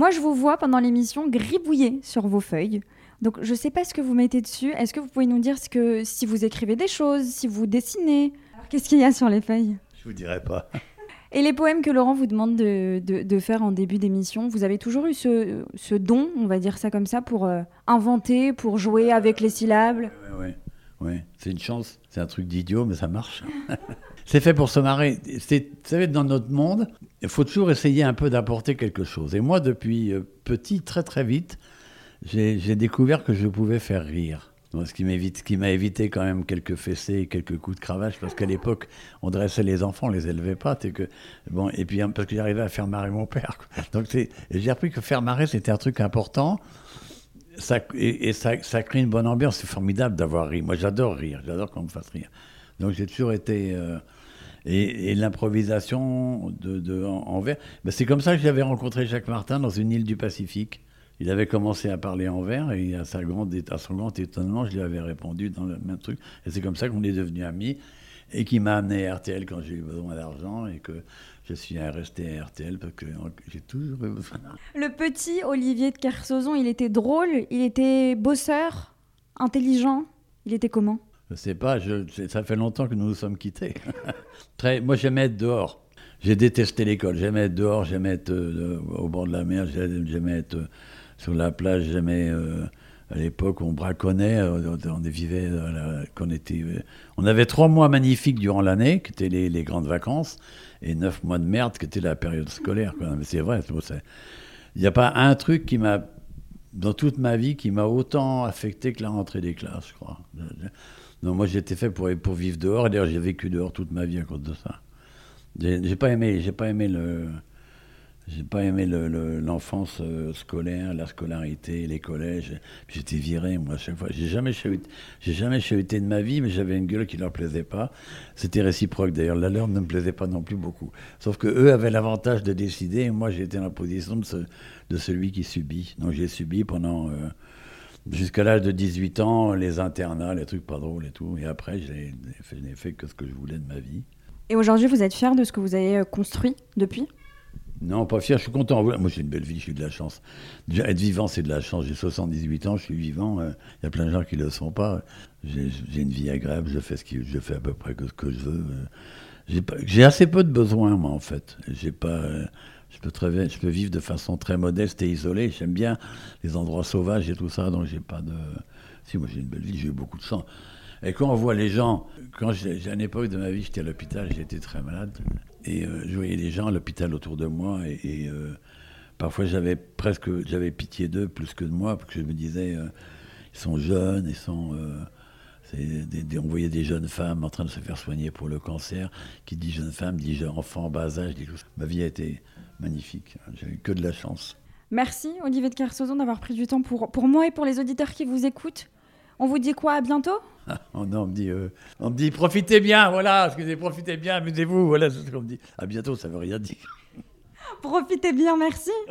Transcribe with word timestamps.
Moi, 0.00 0.08
je 0.10 0.18
vous 0.18 0.32
vois 0.34 0.56
pendant 0.56 0.78
l'émission 0.78 1.28
gribouiller 1.28 2.00
sur 2.02 2.26
vos 2.26 2.40
feuilles. 2.40 2.80
Donc, 3.20 3.36
je 3.42 3.50
ne 3.50 3.54
sais 3.54 3.68
pas 3.68 3.84
ce 3.84 3.92
que 3.92 4.00
vous 4.00 4.14
mettez 4.14 4.40
dessus. 4.40 4.70
Est-ce 4.72 4.94
que 4.94 5.00
vous 5.00 5.08
pouvez 5.08 5.26
nous 5.26 5.40
dire 5.40 5.58
ce 5.58 5.68
que, 5.68 6.04
si 6.04 6.24
vous 6.24 6.42
écrivez 6.42 6.74
des 6.74 6.88
choses, 6.88 7.24
si 7.26 7.46
vous 7.46 7.66
dessinez? 7.66 8.32
Qu'est-ce 8.70 8.88
qu'il 8.88 8.98
y 8.98 9.04
a 9.04 9.12
sur 9.12 9.28
les 9.28 9.42
feuilles? 9.42 9.76
Je 9.98 10.04
vous 10.04 10.14
dirai 10.14 10.42
pas. 10.42 10.70
Et 11.32 11.42
les 11.42 11.52
poèmes 11.52 11.82
que 11.82 11.90
Laurent 11.90 12.14
vous 12.14 12.24
demande 12.24 12.56
de, 12.56 12.98
de- 13.04 13.22
de 13.24 13.38
faire 13.40 13.62
en 13.62 13.72
début 13.72 13.98
d'émission, 13.98 14.48
vous 14.48 14.64
avez 14.64 14.78
toujours 14.78 15.04
eu 15.04 15.12
ce, 15.12 15.64
ce 15.74 15.94
don, 15.94 16.30
on 16.34 16.46
va 16.46 16.58
dire 16.60 16.78
ça 16.78 16.90
comme 16.90 17.04
ça, 17.06 17.20
pour 17.20 17.44
euh, 17.44 17.60
inventer, 17.86 18.54
pour 18.54 18.78
jouer 18.78 19.12
avec 19.12 19.40
les 19.40 19.50
syllabes? 19.50 19.98
Ouais, 19.98 20.38
ouais, 20.38 20.56
ouais. 21.00 21.24
C'est 21.38 21.50
une 21.50 21.58
chance. 21.58 21.98
C'est 22.08 22.20
un 22.20 22.26
truc 22.26 22.46
d'idiot, 22.46 22.84
mais 22.84 22.94
ça 22.94 23.08
marche. 23.08 23.42
c'est 24.24 24.40
fait 24.40 24.54
pour 24.54 24.68
se 24.68 24.80
marrer. 24.80 25.18
Vous 25.26 25.64
savez, 25.84 26.06
dans 26.06 26.24
notre 26.24 26.50
monde, 26.50 26.88
il 27.22 27.28
faut 27.28 27.44
toujours 27.44 27.70
essayer 27.70 28.02
un 28.02 28.14
peu 28.14 28.30
d'apporter 28.30 28.76
quelque 28.76 29.04
chose. 29.04 29.34
Et 29.34 29.40
moi, 29.40 29.60
depuis 29.60 30.12
euh, 30.12 30.20
petit, 30.44 30.80
très 30.80 31.02
très 31.02 31.24
vite, 31.24 31.58
j'ai, 32.24 32.76
découvert 32.76 33.24
que 33.24 33.32
je 33.32 33.48
pouvais 33.48 33.78
faire 33.78 34.04
rire. 34.04 34.52
Ce 34.84 34.94
qui 34.94 35.56
m'a 35.56 35.70
évité 35.70 36.10
quand 36.10 36.22
même 36.22 36.44
quelques 36.44 36.76
fessées 36.76 37.26
quelques 37.26 37.58
coups 37.58 37.76
de 37.76 37.80
cravache, 37.80 38.18
parce 38.20 38.36
qu'à 38.36 38.46
l'époque, 38.46 38.88
on 39.20 39.30
dressait 39.30 39.64
les 39.64 39.82
enfants, 39.82 40.06
on 40.06 40.10
les 40.10 40.28
élevait 40.28 40.54
pas. 40.54 40.76
que, 40.76 41.08
bon, 41.50 41.70
et 41.70 41.84
puis 41.84 42.00
hein, 42.00 42.10
parce 42.10 42.28
que 42.28 42.36
j'arrivais 42.36 42.60
à 42.60 42.68
faire 42.68 42.86
marrer 42.86 43.10
mon 43.10 43.26
père. 43.26 43.58
Donc 43.92 44.06
j'ai 44.50 44.70
appris 44.70 44.90
que 44.90 45.00
faire 45.00 45.22
marrer, 45.22 45.48
c'était 45.48 45.72
un 45.72 45.76
truc 45.76 45.98
important 45.98 46.60
et, 47.94 48.32
ça, 48.32 48.82
crée 48.82 49.00
une 49.00 49.10
bonne 49.10 49.26
ambiance. 49.26 49.58
C'est 49.58 49.66
formidable 49.66 50.16
d'avoir 50.16 50.48
ri. 50.48 50.62
Moi, 50.62 50.76
j'adore 50.76 51.16
rire. 51.16 51.40
J'adore 51.46 51.70
qu'on 51.70 51.82
me 51.82 51.88
fasse 51.88 52.10
rire. 52.10 52.30
Donc, 52.78 52.92
j'ai 52.92 53.06
toujours 53.06 53.32
été. 53.32 53.74
euh, 53.74 53.98
et 54.66 55.14
l'improvisation 55.14 56.50
de, 56.60 57.04
en, 57.04 57.22
en 57.22 57.40
vers. 57.40 57.56
ben, 57.84 57.90
c'est 57.90 58.04
comme 58.04 58.20
ça 58.20 58.36
que 58.36 58.42
j'avais 58.42 58.62
rencontré 58.62 59.06
Jacques 59.06 59.28
Martin 59.28 59.58
dans 59.58 59.70
une 59.70 59.90
île 59.90 60.04
du 60.04 60.16
Pacifique. 60.16 60.82
Il 61.18 61.30
avait 61.30 61.46
commencé 61.46 61.90
à 61.90 61.98
parler 61.98 62.28
en 62.28 62.40
vers 62.40 62.72
et 62.72 62.94
à, 62.94 63.04
sa 63.04 63.22
grande, 63.22 63.54
à 63.70 63.78
son 63.78 63.94
grand 63.94 64.18
étonnement, 64.18 64.64
je 64.64 64.72
lui 64.72 64.80
avais 64.80 65.00
répondu 65.00 65.50
dans 65.50 65.64
le 65.64 65.78
même 65.78 65.98
truc. 65.98 66.18
Et 66.46 66.50
c'est 66.50 66.62
comme 66.62 66.76
ça 66.76 66.88
qu'on 66.88 67.02
est 67.02 67.12
devenus 67.12 67.44
amis 67.44 67.76
et 68.32 68.44
qui 68.44 68.60
m'a 68.60 68.76
amené 68.76 69.06
à 69.08 69.16
RTL 69.16 69.46
quand 69.46 69.60
j'ai 69.60 69.74
eu 69.74 69.82
besoin 69.82 70.14
d'argent 70.14 70.66
et 70.66 70.78
que 70.78 71.02
je 71.44 71.54
suis 71.54 71.78
resté 71.78 72.38
à 72.38 72.44
RTL 72.44 72.78
parce 72.78 72.92
que 72.94 73.06
j'ai 73.52 73.60
toujours 73.60 74.04
eu 74.04 74.10
besoin 74.10 74.38
d'argent. 74.38 74.58
Le 74.74 74.88
petit 74.88 75.42
Olivier 75.44 75.90
de 75.90 75.98
Kersauzon, 75.98 76.54
il 76.54 76.66
était 76.66 76.88
drôle, 76.88 77.28
il 77.50 77.62
était 77.62 78.14
bosseur, 78.14 78.94
intelligent. 79.38 80.04
Il 80.46 80.52
était 80.54 80.68
comment? 80.68 80.98
Je 81.30 81.36
sais 81.36 81.54
pas, 81.54 81.78
je, 81.78 82.04
ça 82.28 82.42
fait 82.42 82.56
longtemps 82.56 82.88
que 82.88 82.94
nous 82.94 83.06
nous 83.06 83.14
sommes 83.14 83.36
quittés. 83.38 83.74
Très, 84.56 84.80
moi, 84.80 84.96
j'aimais 84.96 85.26
être 85.26 85.36
dehors. 85.36 85.84
J'ai 86.20 86.36
détesté 86.36 86.84
l'école. 86.84 87.16
J'aimais 87.16 87.44
être 87.46 87.54
dehors, 87.54 87.84
j'aimais 87.84 88.10
être 88.10 88.30
euh, 88.30 88.78
au 88.96 89.08
bord 89.08 89.26
de 89.26 89.32
la 89.32 89.44
mer, 89.44 89.66
j'ai- 89.66 90.04
j'aimais 90.06 90.38
être 90.38 90.54
euh, 90.56 90.68
sur 91.18 91.34
la 91.34 91.50
plage, 91.52 91.84
j'aimais. 91.84 92.28
euh, 92.28 92.64
à 93.10 93.16
l'époque, 93.16 93.60
on 93.60 93.72
braconnait, 93.72 94.38
euh, 94.38 94.76
on 94.86 95.00
vivait, 95.00 95.48
euh, 95.50 96.04
qu'on 96.14 96.30
était. 96.30 96.62
euh, 96.62 96.80
on 97.16 97.26
avait 97.26 97.46
trois 97.46 97.66
mois 97.66 97.88
magnifiques 97.88 98.38
durant 98.38 98.60
l'année, 98.60 99.00
qui 99.00 99.10
étaient 99.10 99.28
les, 99.28 99.64
grandes 99.64 99.86
vacances, 99.86 100.38
et 100.80 100.94
neuf 100.94 101.24
mois 101.24 101.38
de 101.38 101.44
merde, 101.44 101.76
qui 101.76 101.86
était 101.86 102.00
la 102.00 102.14
période 102.14 102.48
scolaire. 102.48 102.94
Mais 103.00 103.24
c'est 103.24 103.40
vrai. 103.40 103.62
Il 104.76 104.80
n'y 104.80 104.86
a 104.86 104.92
pas 104.92 105.12
un 105.16 105.34
truc 105.34 105.66
qui 105.66 105.76
m'a, 105.76 106.06
dans 106.72 106.92
toute 106.92 107.18
ma 107.18 107.36
vie, 107.36 107.56
qui 107.56 107.72
m'a 107.72 107.84
autant 107.84 108.44
affecté 108.44 108.92
que 108.92 109.02
la 109.02 109.08
rentrée 109.08 109.40
des 109.40 109.54
classes, 109.54 109.88
je 109.88 109.94
crois. 109.94 110.20
Non, 111.22 111.34
moi 111.34 111.46
j'étais 111.46 111.74
fait 111.74 111.90
pour, 111.90 112.34
vivre 112.34 112.58
dehors, 112.58 112.86
et 112.86 112.90
d'ailleurs 112.90 113.06
j'ai 113.06 113.18
vécu 113.18 113.50
dehors 113.50 113.72
toute 113.72 113.90
ma 113.90 114.06
vie 114.06 114.18
à 114.18 114.22
cause 114.22 114.40
de 114.40 114.54
ça. 114.54 114.80
J'ai 115.58 115.82
j'ai 115.82 115.96
pas 115.96 116.10
aimé, 116.10 116.40
j'ai 116.40 116.52
pas 116.52 116.68
aimé 116.68 116.86
le, 116.86 117.28
pas 118.50 118.64
aimé 118.64 118.84
le- 118.84 119.08
le- 119.08 119.38
l'enfance 119.40 119.98
euh, 120.00 120.32
scolaire, 120.34 120.92
la 120.92 121.06
scolarité, 121.06 121.86
les 121.86 122.00
collèges. 122.00 122.60
J'étais 122.88 123.16
viré 123.16 123.56
moi 123.58 123.74
à 123.74 123.78
chaque 123.78 123.96
fois. 123.96 124.08
J'ai 124.10 124.26
jamais 124.26 124.52
chahuté, 124.52 124.90
jamais 125.20 125.60
chahuté 125.60 126.00
de 126.00 126.06
ma 126.06 126.20
vie, 126.20 126.40
mais 126.40 126.50
j'avais 126.50 126.76
une 126.76 126.86
gueule 126.86 127.06
qui 127.06 127.16
leur 127.16 127.32
plaisait 127.32 127.62
pas. 127.62 127.92
C'était 128.34 128.60
réciproque 128.62 129.12
d'ailleurs. 129.12 129.36
La 129.36 129.48
leur 129.48 129.68
ne 129.68 129.78
me 129.80 129.86
plaisait 129.86 130.12
pas 130.12 130.26
non 130.26 130.42
plus 130.42 130.56
beaucoup. 130.56 130.90
Sauf 131.20 131.36
que 131.36 131.46
eux 131.46 131.72
avaient 131.72 131.90
l'avantage 131.90 132.42
de 132.42 132.52
décider, 132.52 133.02
et 133.02 133.10
moi 133.10 133.30
j'étais 133.30 133.56
dans 133.58 133.62
la 133.64 133.70
position 133.70 134.16
de, 134.16 134.24
ce- 134.24 134.44
de 134.90 134.96
celui 134.96 135.30
qui 135.32 135.44
subit. 135.44 135.94
Donc 135.98 136.10
j'ai 136.12 136.28
subi 136.28 136.64
pendant 136.64 137.08
euh, 137.08 137.14
jusqu'à 138.10 138.42
l'âge 138.44 138.62
de 138.62 138.72
18 138.72 139.20
ans 139.20 139.54
les 139.54 139.78
internats, 139.78 140.34
les 140.34 140.46
trucs 140.46 140.66
pas 140.66 140.78
drôles 140.78 141.06
et 141.06 141.10
tout. 141.12 141.36
Et 141.38 141.44
après, 141.44 141.78
fait- 141.78 142.14
je 142.50 142.56
n'ai 142.56 142.74
fait 142.74 142.92
que 142.94 143.06
ce 143.06 143.14
que 143.14 143.26
je 143.26 143.32
voulais 143.34 143.58
de 143.58 143.66
ma 143.66 143.78
vie. 143.78 144.02
Et 144.48 144.56
aujourd'hui, 144.56 144.88
vous 144.88 145.02
êtes 145.04 145.14
fier 145.14 145.36
de 145.36 145.44
ce 145.44 145.52
que 145.52 145.60
vous 145.60 145.76
avez 145.76 145.98
euh, 145.98 146.04
construit 146.04 146.56
depuis? 146.76 147.06
Non, 147.80 148.04
pas 148.04 148.20
fier, 148.20 148.36
je 148.36 148.42
suis 148.42 148.52
content. 148.52 148.82
Moi, 148.82 149.08
j'ai 149.08 149.22
une 149.22 149.28
belle 149.28 149.42
vie, 149.44 149.58
j'ai 149.58 149.70
eu 149.70 149.74
de 149.74 149.82
la 149.82 149.88
chance. 149.90 150.20
Être 150.70 150.98
vivant, 150.98 151.28
c'est 151.28 151.42
de 151.42 151.48
la 151.48 151.60
chance. 151.62 151.86
J'ai 151.86 151.94
78 151.94 152.66
ans, 152.66 152.76
je 152.76 152.82
suis 152.84 152.94
vivant. 152.94 153.40
euh, 153.40 153.52
Il 153.80 153.84
y 153.84 153.86
a 153.86 153.90
plein 153.90 154.04
de 154.04 154.10
gens 154.10 154.22
qui 154.22 154.36
ne 154.36 154.44
le 154.44 154.50
sont 154.50 154.70
pas. 154.70 155.02
J'ai 155.44 155.70
une 156.02 156.10
vie 156.10 156.28
agréable, 156.28 156.68
je 156.68 156.78
fais, 156.80 156.96
ce 156.98 157.04
qui, 157.04 157.22
je 157.24 157.38
fais 157.38 157.54
à 157.54 157.60
peu 157.60 157.72
près 157.72 157.94
ce 157.98 158.12
que 158.12 158.30
je 158.30 158.38
veux. 158.38 158.66
euh. 158.70 158.84
J'ai 159.86 160.04
assez 160.04 160.26
peu 160.26 160.44
de 160.44 160.50
besoins, 160.50 160.96
moi, 160.96 161.10
en 161.10 161.18
fait. 161.18 161.56
Euh, 161.68 162.46
Je 162.90 162.98
peux, 163.00 163.10
très, 163.10 163.48
je 163.48 163.58
peux 163.58 163.68
vivre 163.68 163.90
de 163.90 164.00
façon 164.00 164.36
très 164.36 164.56
modeste 164.56 165.00
et 165.02 165.08
isolée. 165.10 165.50
J'aime 165.50 165.72
bien 165.72 165.96
les 166.44 166.56
endroits 166.56 166.84
sauvages 166.84 167.30
et 167.30 167.34
tout 167.36 167.48
ça, 167.48 167.70
donc 167.70 167.86
j'ai 167.86 168.00
pas 168.00 168.20
de. 168.20 168.34
Si, 169.04 169.16
moi 169.18 169.28
j'ai 169.32 169.40
une 169.40 169.46
belle 169.46 169.62
vie, 169.62 169.78
j'ai 169.78 169.88
eu 169.88 169.92
beaucoup 169.92 170.18
de 170.18 170.22
sang. 170.22 170.44
Et 171.02 171.12
quand 171.12 171.30
on 171.30 171.34
voit 171.34 171.54
les 171.54 171.68
gens, 171.68 172.06
quand 172.38 172.52
j'ai 172.52 172.78
j'ai 172.78 172.92
une 172.92 173.00
époque 173.00 173.28
de 173.28 173.38
ma 173.38 173.50
vie, 173.50 173.62
j'étais 173.62 173.80
à 173.80 173.84
l'hôpital, 173.84 174.28
j'étais 174.34 174.58
très 174.58 174.82
malade, 174.82 175.18
et 175.64 175.86
euh, 175.86 176.02
je 176.06 176.14
voyais 176.14 176.36
les 176.36 176.50
gens 176.50 176.66
à 176.66 176.70
l'hôpital 176.70 177.14
autour 177.14 177.36
de 177.36 177.46
moi, 177.46 177.80
et, 177.86 178.28
euh, 178.28 178.52
parfois 179.16 179.46
j'avais 179.46 179.76
presque, 179.76 180.28
j'avais 180.46 180.70
pitié 180.70 181.08
d'eux 181.08 181.28
plus 181.28 181.54
que 181.54 181.64
de 181.64 181.70
moi, 181.70 181.96
parce 181.96 182.12
que 182.12 182.20
je 182.20 182.26
me 182.26 182.34
disais, 182.34 182.74
euh, 182.74 182.88
ils 183.54 183.58
sont 183.58 183.78
jeunes, 183.78 184.26
ils 184.28 184.36
sont, 184.36 184.76
on 185.74 186.48
voyait 186.48 186.68
des 186.68 186.84
jeunes 186.84 187.08
femmes 187.08 187.44
en 187.44 187.50
train 187.50 187.64
de 187.64 187.70
se 187.70 187.80
faire 187.80 187.96
soigner 187.96 188.30
pour 188.30 188.48
le 188.48 188.58
cancer. 188.58 189.10
Qui 189.44 189.56
dit 189.56 189.70
jeune 189.70 189.92
femme 189.92 190.16
dit 190.16 190.34
jeune 190.34 190.50
enfant 190.50 190.86
en 190.86 190.90
bas 190.90 191.18
âge. 191.18 191.34
Dit. 191.34 191.46
Ma 191.76 191.86
vie 191.86 192.02
a 192.02 192.06
été 192.06 192.42
magnifique. 192.78 193.38
J'ai 193.54 193.66
eu 193.66 193.80
que 193.82 193.92
de 193.92 194.02
la 194.02 194.12
chance. 194.12 194.56
Merci 194.92 195.30
Olivier 195.44 195.68
de 195.68 195.74
Kersauzon 195.74 196.16
d'avoir 196.16 196.40
pris 196.40 196.54
du 196.54 196.66
temps 196.66 196.82
pour, 196.82 197.10
pour 197.10 197.28
moi 197.28 197.46
et 197.46 197.50
pour 197.50 197.64
les 197.64 197.78
auditeurs 197.78 198.10
qui 198.10 198.24
vous 198.24 198.46
écoutent. 198.46 198.88
On 199.40 199.46
vous 199.46 199.58
dit 199.58 199.72
quoi 199.72 199.94
À 199.94 200.00
bientôt? 200.02 200.38
Oh 200.94 201.04
non, 201.06 201.22
on 201.22 201.26
me 201.26 201.32
dit, 201.32 201.48
euh, 201.48 201.72
on 201.98 202.10
me 202.10 202.14
dit, 202.14 202.30
profitez 202.30 202.78
bien, 202.78 203.10
voilà, 203.10 203.46
excusez, 203.46 203.74
profitez 203.74 204.16
bien, 204.18 204.36
amusez-vous, 204.36 204.86
voilà, 204.86 205.08
c'est 205.10 205.26
ce 205.26 205.30
qu'on 205.30 205.40
me 205.40 205.48
dit. 205.48 205.58
À 205.78 205.86
bientôt, 205.86 206.14
ça 206.14 206.28
veut 206.28 206.36
rien 206.36 206.58
dire. 206.58 206.76
Profitez 207.82 208.32
bien, 208.32 208.56
merci. 208.56 208.90